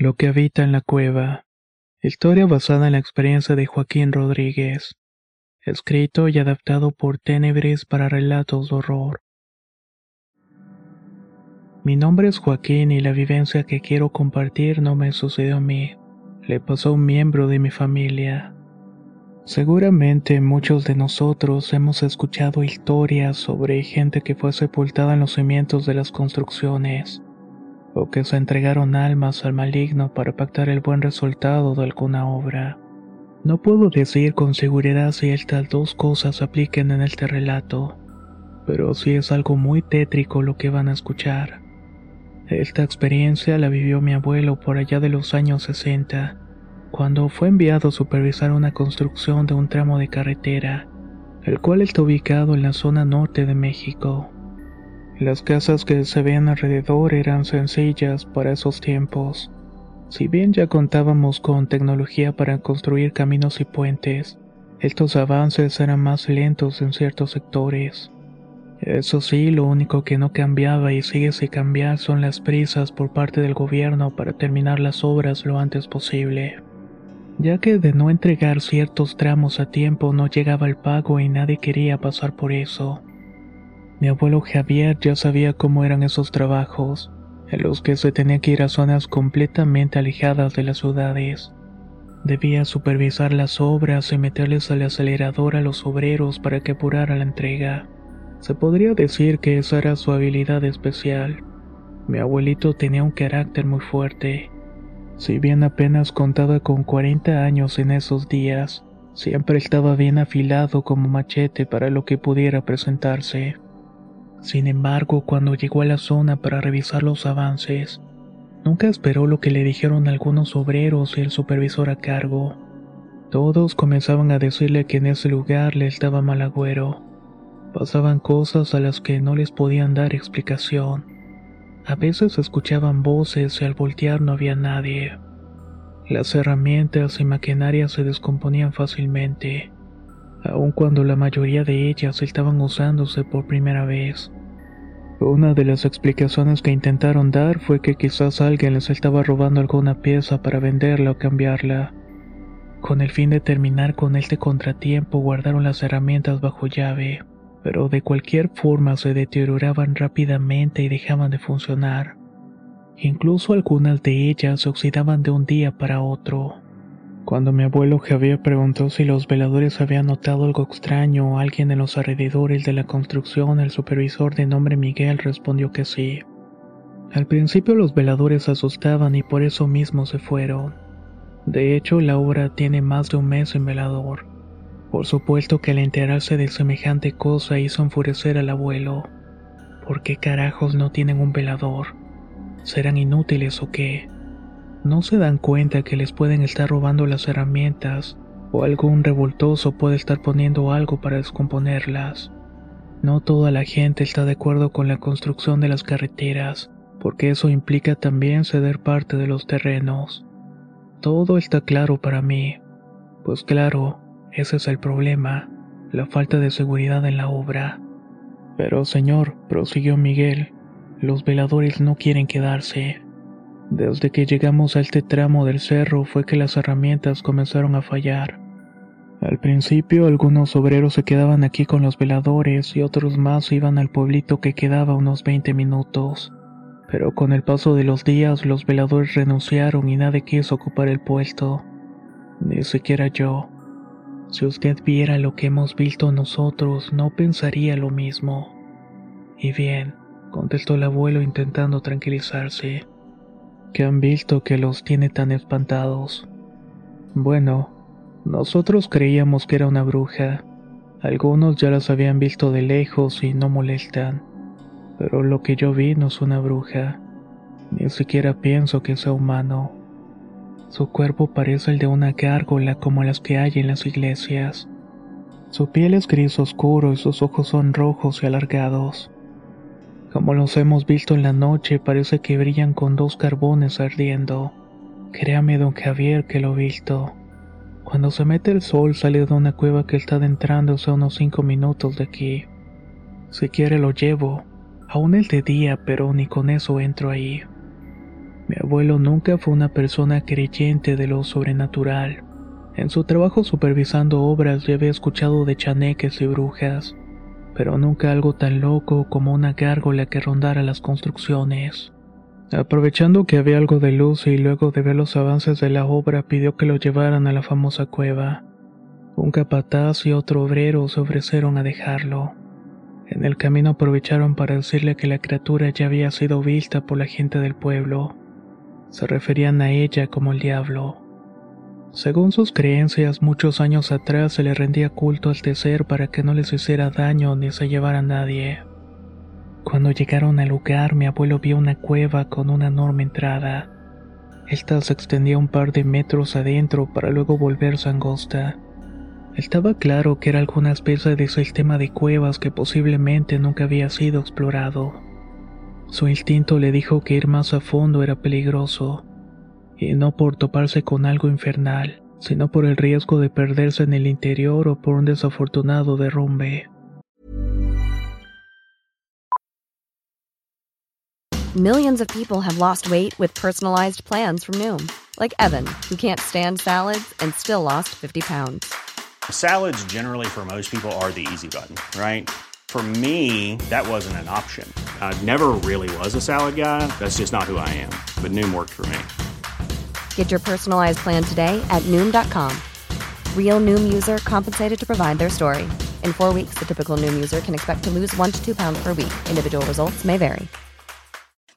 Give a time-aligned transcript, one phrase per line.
[0.00, 1.44] Lo que habita en la cueva.
[2.00, 4.94] Historia basada en la experiencia de Joaquín Rodríguez.
[5.60, 9.22] Escrito y adaptado por Tenebris para relatos de horror.
[11.82, 15.96] Mi nombre es Joaquín y la vivencia que quiero compartir no me sucedió a mí.
[16.44, 18.54] Le pasó a un miembro de mi familia.
[19.46, 25.86] Seguramente muchos de nosotros hemos escuchado historias sobre gente que fue sepultada en los cimientos
[25.86, 27.20] de las construcciones,
[27.94, 32.78] o que se entregaron almas al maligno para pactar el buen resultado de alguna obra.
[33.44, 37.96] No puedo decir con seguridad si estas dos cosas apliquen en este relato,
[38.66, 41.60] pero sí es algo muy tétrico lo que van a escuchar.
[42.48, 46.38] Esta experiencia la vivió mi abuelo por allá de los años 60,
[46.90, 50.88] cuando fue enviado a supervisar una construcción de un tramo de carretera,
[51.44, 54.30] el cual está ubicado en la zona norte de México.
[55.20, 59.50] Las casas que se veían alrededor eran sencillas para esos tiempos.
[60.10, 64.38] Si bien ya contábamos con tecnología para construir caminos y puentes,
[64.78, 68.12] estos avances eran más lentos en ciertos sectores.
[68.80, 73.12] Eso sí, lo único que no cambiaba y sigue sin cambiar son las prisas por
[73.12, 76.62] parte del gobierno para terminar las obras lo antes posible.
[77.38, 81.56] Ya que de no entregar ciertos tramos a tiempo no llegaba el pago y nadie
[81.56, 83.02] quería pasar por eso.
[84.00, 87.10] Mi abuelo Javier ya sabía cómo eran esos trabajos,
[87.48, 91.52] en los que se tenía que ir a zonas completamente alejadas de las ciudades.
[92.24, 97.24] Debía supervisar las obras y meterles al acelerador a los obreros para que apurara la
[97.24, 97.88] entrega.
[98.38, 101.42] Se podría decir que esa era su habilidad especial.
[102.06, 104.50] Mi abuelito tenía un carácter muy fuerte.
[105.16, 108.84] Si bien apenas contaba con 40 años en esos días,
[109.14, 113.56] siempre estaba bien afilado como machete para lo que pudiera presentarse.
[114.40, 118.00] Sin embargo, cuando llegó a la zona para revisar los avances,
[118.64, 122.56] nunca esperó lo que le dijeron algunos obreros y el supervisor a cargo.
[123.30, 127.02] Todos comenzaban a decirle que en ese lugar le estaba mal agüero.
[127.74, 131.04] Pasaban cosas a las que no les podían dar explicación.
[131.84, 135.18] A veces escuchaban voces y al voltear no había nadie.
[136.08, 139.72] Las herramientas y maquinarias se descomponían fácilmente
[140.44, 144.30] aun cuando la mayoría de ellas estaban usándose por primera vez.
[145.20, 150.00] Una de las explicaciones que intentaron dar fue que quizás alguien les estaba robando alguna
[150.00, 151.92] pieza para venderla o cambiarla.
[152.80, 157.24] Con el fin de terminar con este contratiempo guardaron las herramientas bajo llave,
[157.64, 162.16] pero de cualquier forma se deterioraban rápidamente y dejaban de funcionar.
[162.96, 166.62] Incluso algunas de ellas se oxidaban de un día para otro.
[167.28, 171.76] Cuando mi abuelo Javier preguntó si los veladores habían notado algo extraño o alguien en
[171.76, 176.20] los alrededores de la construcción, el supervisor de nombre Miguel respondió que sí.
[177.12, 180.74] Al principio los veladores se asustaban y por eso mismo se fueron.
[181.44, 184.24] De hecho, la obra tiene más de un mes en velador.
[184.90, 189.02] Por supuesto que al enterarse de semejante cosa hizo enfurecer al abuelo.
[189.86, 191.88] ¿Por qué carajos no tienen un velador?
[192.62, 194.08] ¿Serán inútiles o qué?
[194.84, 198.16] No se dan cuenta que les pueden estar robando las herramientas
[198.52, 202.32] o algún revoltoso puede estar poniendo algo para descomponerlas.
[203.02, 206.70] No toda la gente está de acuerdo con la construcción de las carreteras,
[207.00, 210.24] porque eso implica también ceder parte de los terrenos.
[211.00, 212.56] Todo está claro para mí,
[213.24, 214.00] pues claro,
[214.32, 215.48] ese es el problema,
[215.92, 217.80] la falta de seguridad en la obra.
[218.56, 220.52] Pero señor, prosiguió Miguel,
[221.00, 223.00] los veladores no quieren quedarse.
[223.70, 228.40] Desde que llegamos a este tramo del cerro fue que las herramientas comenzaron a fallar.
[229.20, 233.90] Al principio algunos obreros se quedaban aquí con los veladores y otros más iban al
[233.90, 236.32] pueblito que quedaba unos 20 minutos.
[236.90, 241.00] Pero con el paso de los días los veladores renunciaron y nadie quiso ocupar el
[241.00, 241.62] puesto.
[242.40, 243.50] Ni siquiera yo.
[244.30, 248.54] Si usted viera lo que hemos visto nosotros, no pensaría lo mismo.
[249.36, 249.94] Y bien,
[250.30, 252.86] contestó el abuelo intentando tranquilizarse
[253.72, 256.28] que han visto que los tiene tan espantados.
[257.14, 257.70] Bueno,
[258.24, 260.44] nosotros creíamos que era una bruja.
[261.00, 264.22] Algunos ya las habían visto de lejos y no molestan.
[264.98, 267.00] Pero lo que yo vi no es una bruja.
[267.70, 269.72] Ni siquiera pienso que sea humano.
[270.68, 274.68] Su cuerpo parece el de una gárgola como las que hay en las iglesias.
[275.50, 279.10] Su piel es gris oscuro y sus ojos son rojos y alargados.
[280.12, 284.52] Como los hemos visto en la noche, parece que brillan con dos carbones ardiendo.
[285.12, 287.12] Créame, don Javier, que lo he visto.
[287.84, 291.42] Cuando se mete el sol sale de una cueva que está adentrándose a unos cinco
[291.42, 292.44] minutos de aquí.
[293.30, 294.44] Si quiere lo llevo,
[294.88, 297.42] aún es de día, pero ni con eso entro ahí.
[298.48, 302.24] Mi abuelo nunca fue una persona creyente de lo sobrenatural.
[302.76, 306.96] En su trabajo supervisando obras ya había escuchado de chaneques y brujas,
[307.58, 311.92] pero nunca algo tan loco como una gárgola que rondara las construcciones.
[312.52, 316.22] Aprovechando que había algo de luz y luego de ver los avances de la obra
[316.22, 318.44] pidió que lo llevaran a la famosa cueva.
[319.16, 322.34] Un capataz y otro obrero se ofrecieron a dejarlo.
[323.08, 327.06] En el camino aprovecharon para decirle que la criatura ya había sido vista por la
[327.06, 328.14] gente del pueblo.
[328.90, 331.07] Se referían a ella como el diablo.
[331.92, 336.34] Según sus creencias, muchos años atrás se le rendía culto al tecer para que no
[336.34, 338.60] les hiciera daño ni se llevara a nadie.
[339.64, 343.70] Cuando llegaron al lugar, mi abuelo vio una cueva con una enorme entrada.
[344.46, 348.58] Esta se extendía un par de metros adentro para luego volverse angosta.
[349.34, 354.20] Estaba claro que era alguna especie de sistema de cuevas que posiblemente nunca había sido
[354.20, 354.94] explorado.
[355.88, 359.04] Su instinto le dijo que ir más a fondo era peligroso,
[359.78, 364.06] y no por toparse con algo infernal, sino por el riesgo de perderse en el
[364.06, 366.68] interior o por un desafortunado derrumbe.
[371.56, 374.86] Millions of people have lost weight with personalized plans from Noom,
[375.18, 378.72] like Evan, who can't stand salads and still lost 50 pounds.
[379.30, 382.28] Salads, generally, for most people, are the easy button, right?
[382.68, 384.70] For me, that wasn't an option.
[385.00, 386.86] I never really was a salad guy.
[386.98, 387.90] That's just not who I am.
[388.22, 388.98] But Noom worked for me.
[390.18, 392.50] Get your personalized plan today at Noom.com.
[393.36, 395.62] Real Noom user compensated to provide their story.
[396.02, 398.82] In four weeks, the typical Noom user can expect to lose one to two pounds
[398.82, 399.12] per week.
[399.30, 400.48] Individual results may vary.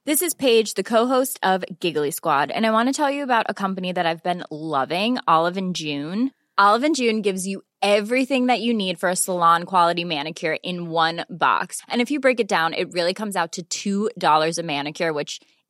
[0.06, 3.48] This is Paige, the co-host of Giggly Squad, and I want to tell you about
[3.50, 6.30] a company that I've been loving, Olive and June.
[6.56, 10.92] Olive and June gives you everything that you need for a salon quality manicure in
[10.92, 11.82] one box.
[11.88, 15.40] And if you break it down, it really comes out to $2 a manicure, which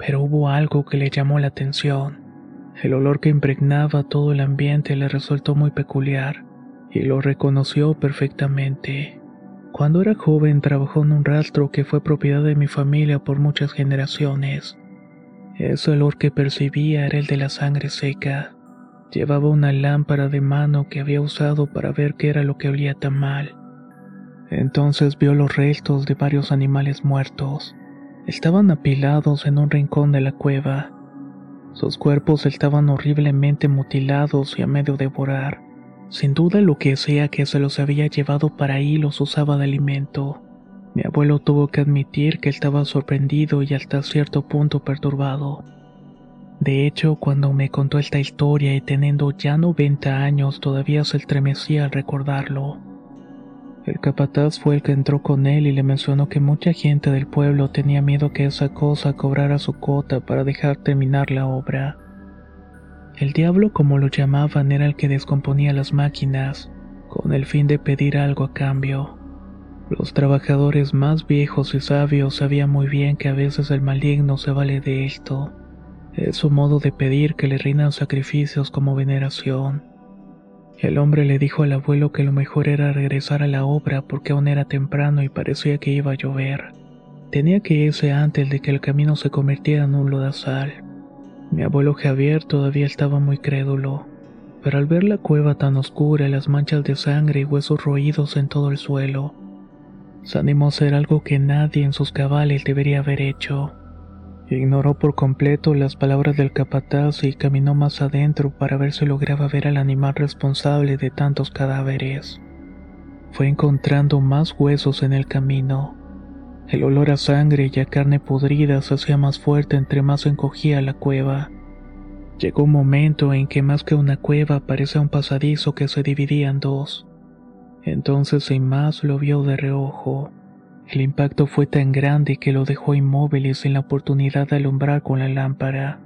[0.00, 2.18] Pero hubo algo que le llamó la atención.
[2.82, 6.44] El olor que impregnaba todo el ambiente le resultó muy peculiar
[6.90, 9.20] y lo reconoció perfectamente.
[9.72, 13.72] Cuando era joven trabajó en un rastro que fue propiedad de mi familia por muchas
[13.72, 14.78] generaciones.
[15.56, 18.54] Ese olor que percibía era el de la sangre seca.
[19.12, 22.94] Llevaba una lámpara de mano que había usado para ver qué era lo que olía
[22.94, 23.54] tan mal.
[24.50, 27.76] Entonces vio los restos de varios animales muertos.
[28.26, 30.90] Estaban apilados en un rincón de la cueva.
[31.72, 35.62] Sus cuerpos estaban horriblemente mutilados y a medio devorar.
[36.10, 39.64] Sin duda lo que sea que se los había llevado para ahí los usaba de
[39.64, 40.42] alimento.
[40.94, 45.64] Mi abuelo tuvo que admitir que estaba sorprendido y hasta cierto punto perturbado.
[46.58, 51.84] De hecho, cuando me contó esta historia y teniendo ya 90 años todavía se estremecía
[51.84, 52.89] al recordarlo.
[53.86, 57.26] El capataz fue el que entró con él y le mencionó que mucha gente del
[57.26, 61.96] pueblo tenía miedo que esa cosa cobrara su cuota para dejar terminar la obra.
[63.16, 66.70] El diablo, como lo llamaban, era el que descomponía las máquinas,
[67.08, 69.18] con el fin de pedir algo a cambio.
[69.90, 74.52] Los trabajadores más viejos y sabios sabían muy bien que a veces el maligno se
[74.52, 75.52] vale de esto.
[76.14, 79.89] Es su modo de pedir que le rindan sacrificios como veneración.
[80.80, 84.32] El hombre le dijo al abuelo que lo mejor era regresar a la obra porque
[84.32, 86.72] aún era temprano y parecía que iba a llover.
[87.30, 90.72] Tenía que irse antes de que el camino se convirtiera en un lodazal.
[91.50, 94.06] Mi abuelo Javier todavía estaba muy crédulo,
[94.62, 98.48] pero al ver la cueva tan oscura las manchas de sangre y huesos roídos en
[98.48, 99.34] todo el suelo,
[100.22, 103.72] se animó a hacer algo que nadie en sus cabales debería haber hecho.
[104.50, 109.46] Ignoró por completo las palabras del capataz y caminó más adentro para ver si lograba
[109.46, 112.40] ver al animal responsable de tantos cadáveres.
[113.30, 115.94] fue encontrando más huesos en el camino.
[116.66, 120.82] El olor a sangre y a carne podrida se hacía más fuerte entre más encogía
[120.82, 121.48] la cueva.
[122.38, 126.48] Llegó un momento en que más que una cueva parecía un pasadizo que se dividía
[126.48, 127.06] en dos.
[127.84, 130.32] Entonces sin más lo vio de reojo.
[130.90, 135.02] El impacto fue tan grande que lo dejó inmóvil y sin la oportunidad de alumbrar
[135.02, 136.00] con la lámpara.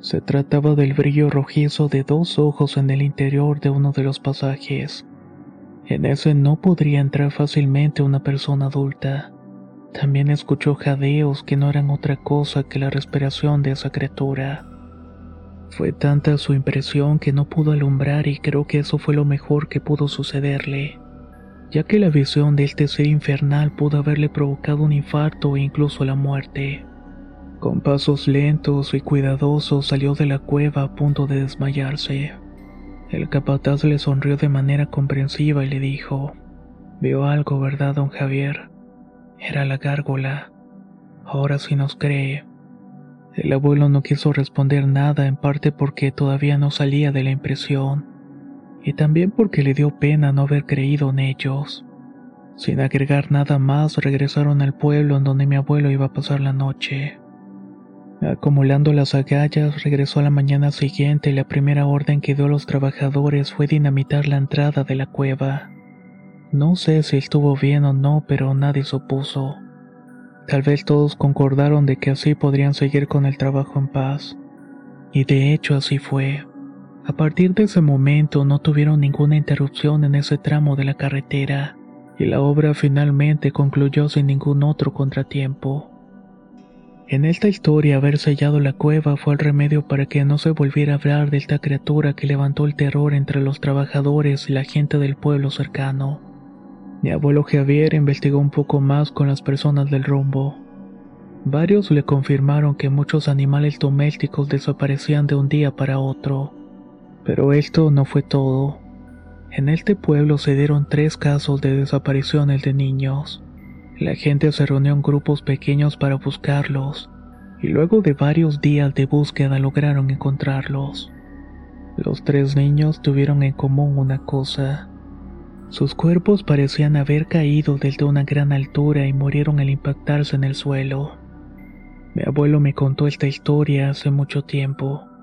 [0.00, 4.20] Se trataba del brillo rojizo de dos ojos en el interior de uno de los
[4.20, 5.04] pasajes.
[5.84, 9.30] En ese no podría entrar fácilmente una persona adulta.
[9.92, 14.64] También escuchó jadeos que no eran otra cosa que la respiración de esa criatura.
[15.68, 19.68] Fue tanta su impresión que no pudo alumbrar y creo que eso fue lo mejor
[19.68, 20.98] que pudo sucederle,
[21.70, 26.04] ya que la visión de este ser infernal pudo haberle provocado un infarto e incluso
[26.04, 26.84] la muerte.
[27.60, 32.32] Con pasos lentos y cuidadosos salió de la cueva a punto de desmayarse.
[33.10, 36.34] El capataz le sonrió de manera comprensiva y le dijo,
[37.00, 38.70] Vio algo, ¿verdad, don Javier?
[39.38, 40.52] Era la gárgola.
[41.24, 42.44] Ahora sí nos cree.
[43.34, 48.13] El abuelo no quiso responder nada en parte porque todavía no salía de la impresión,
[48.84, 51.84] y también porque le dio pena no haber creído en ellos.
[52.56, 56.52] Sin agregar nada más, regresaron al pueblo en donde mi abuelo iba a pasar la
[56.52, 57.18] noche.
[58.20, 62.48] Acumulando las agallas, regresó a la mañana siguiente y la primera orden que dio a
[62.48, 65.70] los trabajadores fue dinamitar la entrada de la cueva.
[66.52, 69.56] No sé si estuvo bien o no, pero nadie se opuso.
[70.46, 74.36] Tal vez todos concordaron de que así podrían seguir con el trabajo en paz.
[75.12, 76.44] Y de hecho así fue.
[77.06, 81.76] A partir de ese momento no tuvieron ninguna interrupción en ese tramo de la carretera,
[82.18, 85.90] y la obra finalmente concluyó sin ningún otro contratiempo.
[87.06, 90.94] En esta historia haber sellado la cueva fue el remedio para que no se volviera
[90.94, 94.98] a hablar de esta criatura que levantó el terror entre los trabajadores y la gente
[94.98, 96.20] del pueblo cercano.
[97.02, 100.56] Mi abuelo Javier investigó un poco más con las personas del rumbo.
[101.44, 106.63] Varios le confirmaron que muchos animales domésticos desaparecían de un día para otro.
[107.24, 108.78] Pero esto no fue todo.
[109.50, 113.42] En este pueblo se dieron tres casos de desapariciones de niños.
[113.98, 117.08] La gente se reunió en grupos pequeños para buscarlos,
[117.62, 121.12] y luego de varios días de búsqueda lograron encontrarlos.
[121.96, 124.88] Los tres niños tuvieron en común una cosa.
[125.68, 130.56] Sus cuerpos parecían haber caído desde una gran altura y murieron al impactarse en el
[130.56, 131.16] suelo.
[132.14, 135.13] Mi abuelo me contó esta historia hace mucho tiempo.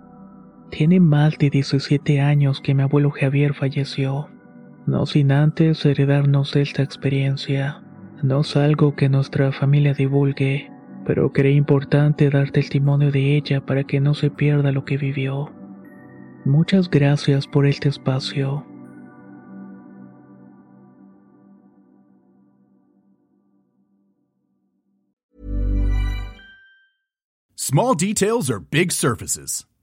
[0.72, 4.30] Tiene más de 17 años que mi abuelo Javier falleció,
[4.88, 7.84] no sin antes heredarnos esta experiencia.
[8.24, 10.72] No es algo que nuestra familia divulgue,
[11.06, 15.52] pero creí importante dar testimonio de ella para que no se pierda lo que vivió.
[16.46, 18.66] Muchas gracias por este espacio.
[27.56, 29.66] Small details are big surfaces.